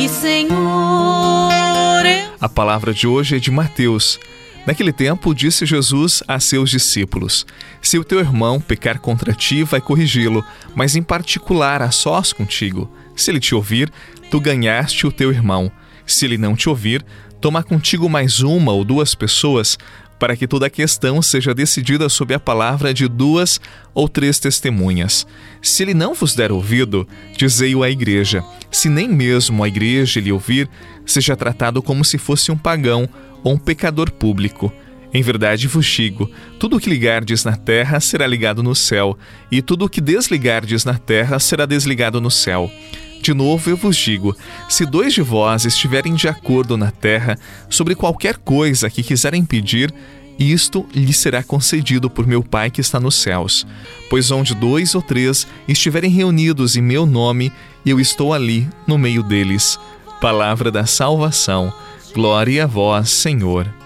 E 0.00 0.08
Senhor. 0.08 0.56
A 2.40 2.48
palavra 2.48 2.94
de 2.94 3.06
hoje 3.06 3.36
é 3.36 3.38
de 3.38 3.50
Mateus. 3.50 4.18
Naquele 4.66 4.94
tempo, 4.94 5.34
disse 5.34 5.66
Jesus 5.66 6.22
a 6.26 6.40
seus 6.40 6.70
discípulos: 6.70 7.44
Se 7.82 7.98
o 7.98 8.04
teu 8.04 8.18
irmão 8.18 8.62
pecar 8.62 8.98
contra 8.98 9.34
ti, 9.34 9.62
vai 9.62 9.78
corrigi-lo, 9.78 10.42
mas 10.74 10.96
em 10.96 11.02
particular 11.02 11.82
a 11.82 11.90
sós 11.90 12.32
contigo. 12.32 12.90
Se 13.14 13.30
ele 13.30 13.40
te 13.40 13.54
ouvir, 13.54 13.92
tu 14.30 14.40
ganhaste 14.40 15.06
o 15.06 15.12
teu 15.12 15.30
irmão. 15.30 15.70
Se 16.06 16.24
ele 16.24 16.38
não 16.38 16.56
te 16.56 16.70
ouvir, 16.70 17.04
toma 17.38 17.62
contigo 17.62 18.08
mais 18.08 18.40
uma 18.40 18.72
ou 18.72 18.86
duas 18.86 19.14
pessoas, 19.14 19.78
para 20.20 20.36
que 20.36 20.46
toda 20.46 20.66
a 20.66 20.70
questão 20.70 21.22
seja 21.22 21.54
decidida 21.54 22.06
sob 22.10 22.34
a 22.34 22.38
palavra 22.38 22.92
de 22.92 23.08
duas 23.08 23.58
ou 23.94 24.06
três 24.06 24.38
testemunhas. 24.38 25.26
Se 25.62 25.82
ele 25.82 25.94
não 25.94 26.14
vos 26.14 26.34
der 26.34 26.52
ouvido, 26.52 27.08
dizei-o 27.36 27.82
à 27.82 27.90
igreja. 27.90 28.44
Se 28.70 28.90
nem 28.90 29.08
mesmo 29.08 29.64
a 29.64 29.68
igreja 29.68 30.20
lhe 30.20 30.30
ouvir, 30.30 30.68
seja 31.06 31.34
tratado 31.34 31.82
como 31.82 32.04
se 32.04 32.18
fosse 32.18 32.52
um 32.52 32.58
pagão 32.58 33.08
ou 33.42 33.54
um 33.54 33.58
pecador 33.58 34.12
público. 34.12 34.70
Em 35.12 35.22
verdade 35.22 35.66
vos 35.66 35.86
digo: 35.86 36.30
tudo 36.58 36.76
o 36.76 36.80
que 36.80 36.90
ligardes 36.90 37.42
na 37.42 37.56
terra 37.56 37.98
será 37.98 38.26
ligado 38.26 38.62
no 38.62 38.74
céu, 38.74 39.18
e 39.50 39.62
tudo 39.62 39.86
o 39.86 39.88
que 39.88 40.02
desligardes 40.02 40.84
na 40.84 40.98
terra 40.98 41.38
será 41.38 41.64
desligado 41.64 42.20
no 42.20 42.30
céu. 42.30 42.70
De 43.20 43.34
novo 43.34 43.68
eu 43.70 43.76
vos 43.76 43.96
digo: 43.96 44.34
se 44.68 44.86
dois 44.86 45.12
de 45.12 45.22
vós 45.22 45.64
estiverem 45.64 46.14
de 46.14 46.28
acordo 46.28 46.76
na 46.76 46.90
terra 46.90 47.38
sobre 47.68 47.94
qualquer 47.94 48.38
coisa 48.38 48.88
que 48.88 49.02
quiserem 49.02 49.44
pedir, 49.44 49.92
isto 50.38 50.86
lhe 50.94 51.12
será 51.12 51.42
concedido 51.42 52.08
por 52.08 52.26
meu 52.26 52.42
Pai 52.42 52.70
que 52.70 52.80
está 52.80 52.98
nos 52.98 53.16
céus. 53.16 53.66
Pois 54.08 54.30
onde 54.30 54.54
dois 54.54 54.94
ou 54.94 55.02
três 55.02 55.46
estiverem 55.68 56.10
reunidos 56.10 56.76
em 56.76 56.82
meu 56.82 57.04
nome, 57.04 57.52
eu 57.84 58.00
estou 58.00 58.32
ali 58.32 58.66
no 58.86 58.96
meio 58.96 59.22
deles. 59.22 59.78
Palavra 60.20 60.70
da 60.70 60.86
salvação. 60.86 61.72
Glória 62.14 62.64
a 62.64 62.66
vós, 62.66 63.10
Senhor. 63.10 63.79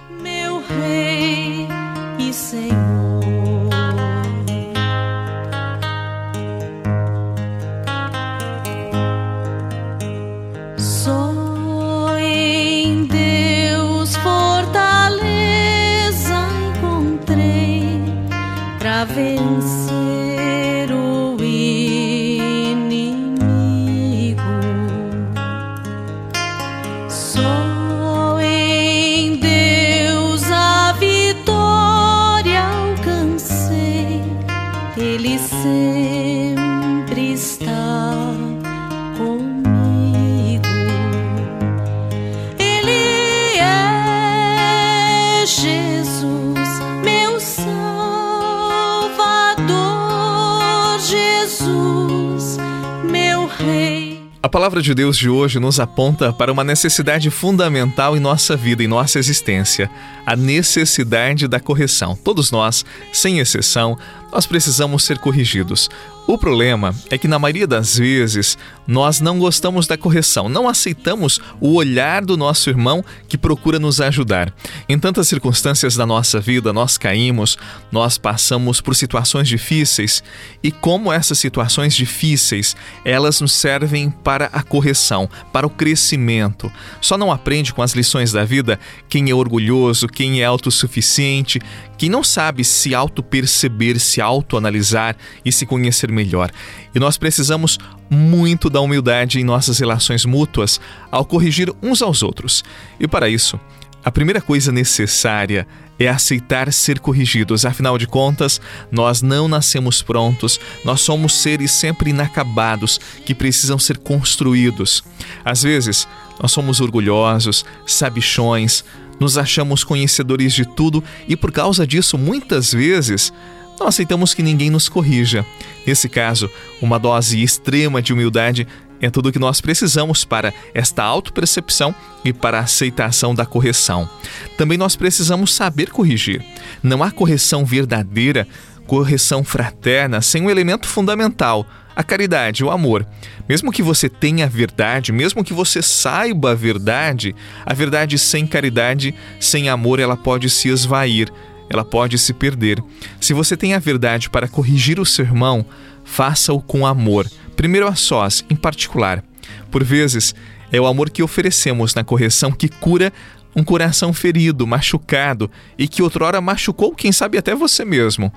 Palavra 54.55 54.81
de 54.81 54.95
Deus 54.95 55.19
de 55.19 55.29
hoje 55.29 55.59
nos 55.59 55.81
aponta 55.81 56.33
para 56.33 56.53
uma 56.53 56.63
necessidade 56.63 57.29
fundamental 57.29 58.17
em 58.17 58.21
nossa 58.21 58.57
vida, 58.57 58.85
em 58.85 58.87
nossa 58.87 59.19
existência: 59.19 59.91
a 60.25 60.37
necessidade 60.37 61.49
da 61.49 61.59
correção. 61.59 62.15
Todos 62.15 62.53
nós, 62.53 62.85
sem 63.13 63.41
exceção, 63.41 63.99
nós 64.35 64.47
precisamos 64.47 65.05
ser 65.05 65.19
corrigidos. 65.19 65.89
O 66.27 66.37
problema 66.37 66.93
é 67.11 67.17
que, 67.17 67.29
na 67.29 67.39
maioria 67.39 67.67
das 67.67 67.99
vezes, 67.99 68.59
nós 68.87 69.21
não 69.21 69.39
gostamos 69.39 69.87
da 69.87 69.97
correção, 69.97 70.49
não 70.49 70.67
aceitamos 70.67 71.39
o 71.61 71.75
olhar 71.75 72.25
do 72.25 72.37
nosso 72.37 72.69
irmão 72.69 73.05
que 73.29 73.39
procura 73.39 73.79
nos 73.79 74.01
ajudar. 74.01 74.53
Em 74.89 74.99
tantas 74.99 75.29
circunstâncias 75.29 75.95
da 75.95 76.05
nossa 76.05 76.41
vida, 76.41 76.73
nós 76.73 76.99
caímos, 76.99 77.57
nós 77.93 78.19
passamos 78.19 78.81
por 78.81 78.97
situações 78.97 79.47
difíceis 79.47 80.25
e, 80.63 80.73
como 80.73 81.13
essas 81.13 81.39
situações 81.39 81.95
difíceis, 81.95 82.75
elas 83.05 83.41
nos 83.41 83.53
servem 83.53 84.11
para 84.11 84.47
a 84.47 84.63
correção, 84.63 85.29
para 85.53 85.67
o 85.67 85.71
crescimento. 85.71 86.73
Só 87.01 87.17
não 87.17 87.31
aprende 87.31 87.73
com 87.73 87.83
as 87.83 87.93
lições 87.93 88.33
da 88.33 88.45
vida 88.45 88.81
quem 89.11 89.31
é 89.31 89.35
orgulhoso, 89.35 90.09
quem 90.09 90.41
é 90.41 90.45
autossuficiente, 90.45 91.61
quem 91.99 92.09
não 92.09 92.25
sabe 92.25 92.65
se 92.65 92.95
auto-perceber, 92.95 94.01
se 94.01 94.21
auto-analisar 94.25 95.17
e 95.45 95.53
se 95.53 95.67
conhecer 95.67 96.11
melhor. 96.11 96.51
E 96.95 96.99
nós 96.99 97.17
precisamos 97.17 97.79
muito 98.11 98.69
da 98.69 98.81
humildade 98.81 99.41
em 99.41 99.45
nossas 99.45 99.79
relações 99.79 100.25
mútuas 100.25 100.81
ao 101.11 101.25
corrigir 101.25 101.73
uns 101.83 102.03
aos 102.03 102.23
outros. 102.23 102.65
E 102.99 103.07
para 103.07 103.29
isso, 103.29 103.59
a 104.05 104.11
primeira 104.11 104.41
coisa 104.41 104.71
necessária 104.71 105.67
é 105.99 106.09
aceitar 106.09 106.73
ser 106.73 106.99
corrigidos. 106.99 107.65
Afinal 107.65 107.97
de 107.97 108.07
contas, 108.07 108.61
nós 108.91 109.23
não 109.23 109.49
nascemos 109.49 110.03
prontos, 110.03 110.61
nós 110.85 111.01
somos 111.01 111.35
seres 111.35 111.71
sempre 111.71 112.11
inacabados 112.11 113.01
que 113.25 113.35
precisam 113.35 113.79
ser 113.79 113.99
construídos. 113.99 115.03
Às 115.45 115.63
vezes, 115.63 116.07
nós 116.41 116.53
somos 116.53 116.81
orgulhosos, 116.81 117.65
sabichões, 117.87 118.85
nos 119.19 119.39
achamos 119.39 119.85
conhecedores 119.85 120.53
de 120.53 120.65
tudo 120.65 121.03
e 121.29 121.37
por 121.37 121.53
causa 121.53 121.87
disso, 121.87 122.19
muitas 122.19 122.73
vezes, 122.73 123.33
não 123.79 123.89
aceitamos 123.89 124.35
que 124.35 124.43
ninguém 124.43 124.71
nos 124.71 124.89
corrija. 124.89 125.45
Nesse 125.87 126.09
caso, 126.09 126.51
uma 126.81 126.99
dose 126.99 127.43
extrema 127.43 128.01
de 128.01 128.13
humildade 128.13 128.67
é 129.01 129.11
tudo 129.11 129.29
o 129.29 129.33
que 129.33 129.39
nós 129.39 129.61
precisamos 129.61 130.25
para 130.25 130.53
esta 130.73 131.03
autopercepção 131.03 131.95
e 132.25 132.33
para 132.33 132.59
a 132.59 132.63
aceitação 132.63 133.35
da 133.35 133.45
correção. 133.45 134.09
Também 134.57 134.79
nós 134.79 134.97
precisamos 134.97 135.53
saber 135.53 135.91
corrigir. 135.91 136.43
Não 136.83 137.03
há 137.03 137.11
correção 137.11 137.65
verdadeira, 137.65 138.47
correção 138.87 139.45
fraterna 139.45 140.23
sem 140.23 140.43
um 140.43 140.51
elemento 140.51 140.87
fundamental, 140.87 141.67
a 141.95 142.03
caridade, 142.03 142.65
o 142.65 142.71
amor. 142.71 143.07
Mesmo 143.49 143.71
que 143.71 143.83
você 143.83 144.09
tenha 144.09 144.47
a 144.47 144.49
verdade, 144.49 145.13
mesmo 145.13 145.45
que 145.45 145.53
você 145.53 145.83
saiba 145.83 146.53
a 146.53 146.55
verdade, 146.55 147.35
a 147.65 147.75
verdade 147.75 148.19
sem 148.19 148.47
caridade, 148.47 149.15
sem 149.39 149.69
amor, 149.69 150.01
ela 150.01 150.17
pode 150.17 150.49
se 150.49 150.69
esvair, 150.69 151.31
ela 151.75 151.85
pode 151.85 152.19
se 152.19 152.33
perder. 152.33 152.83
Se 153.21 153.35
você 153.35 153.57
tem 153.57 153.75
a 153.75 153.79
verdade 153.79 154.31
para 154.31 154.49
corrigir 154.49 155.01
o 155.01 155.05
seu 155.05 155.25
irmão, 155.25 155.67
faça-o 156.05 156.61
com 156.61 156.87
amor, 156.87 157.29
primeiro 157.57 157.89
a 157.89 157.95
sós, 157.95 158.45
em 158.49 158.57
particular. 158.57 159.23
Por 159.71 159.83
vezes, 159.83 160.35
é 160.73 160.81
o 160.81 160.87
amor 160.87 161.11
que 161.11 161.23
oferecemos 161.23 161.95
na 161.95 162.05
correção 162.05 162.53
que 162.53 162.69
cura 162.69 163.13
um 163.57 163.63
coração 163.63 164.13
ferido, 164.13 164.67
machucado 164.67 165.51
e 165.79 165.87
que 165.87 166.03
outrora 166.03 166.41
machucou, 166.41 166.95
quem 166.95 167.13
sabe 167.13 167.39
até 167.39 167.55
você 167.55 167.85
mesmo. 167.85 168.33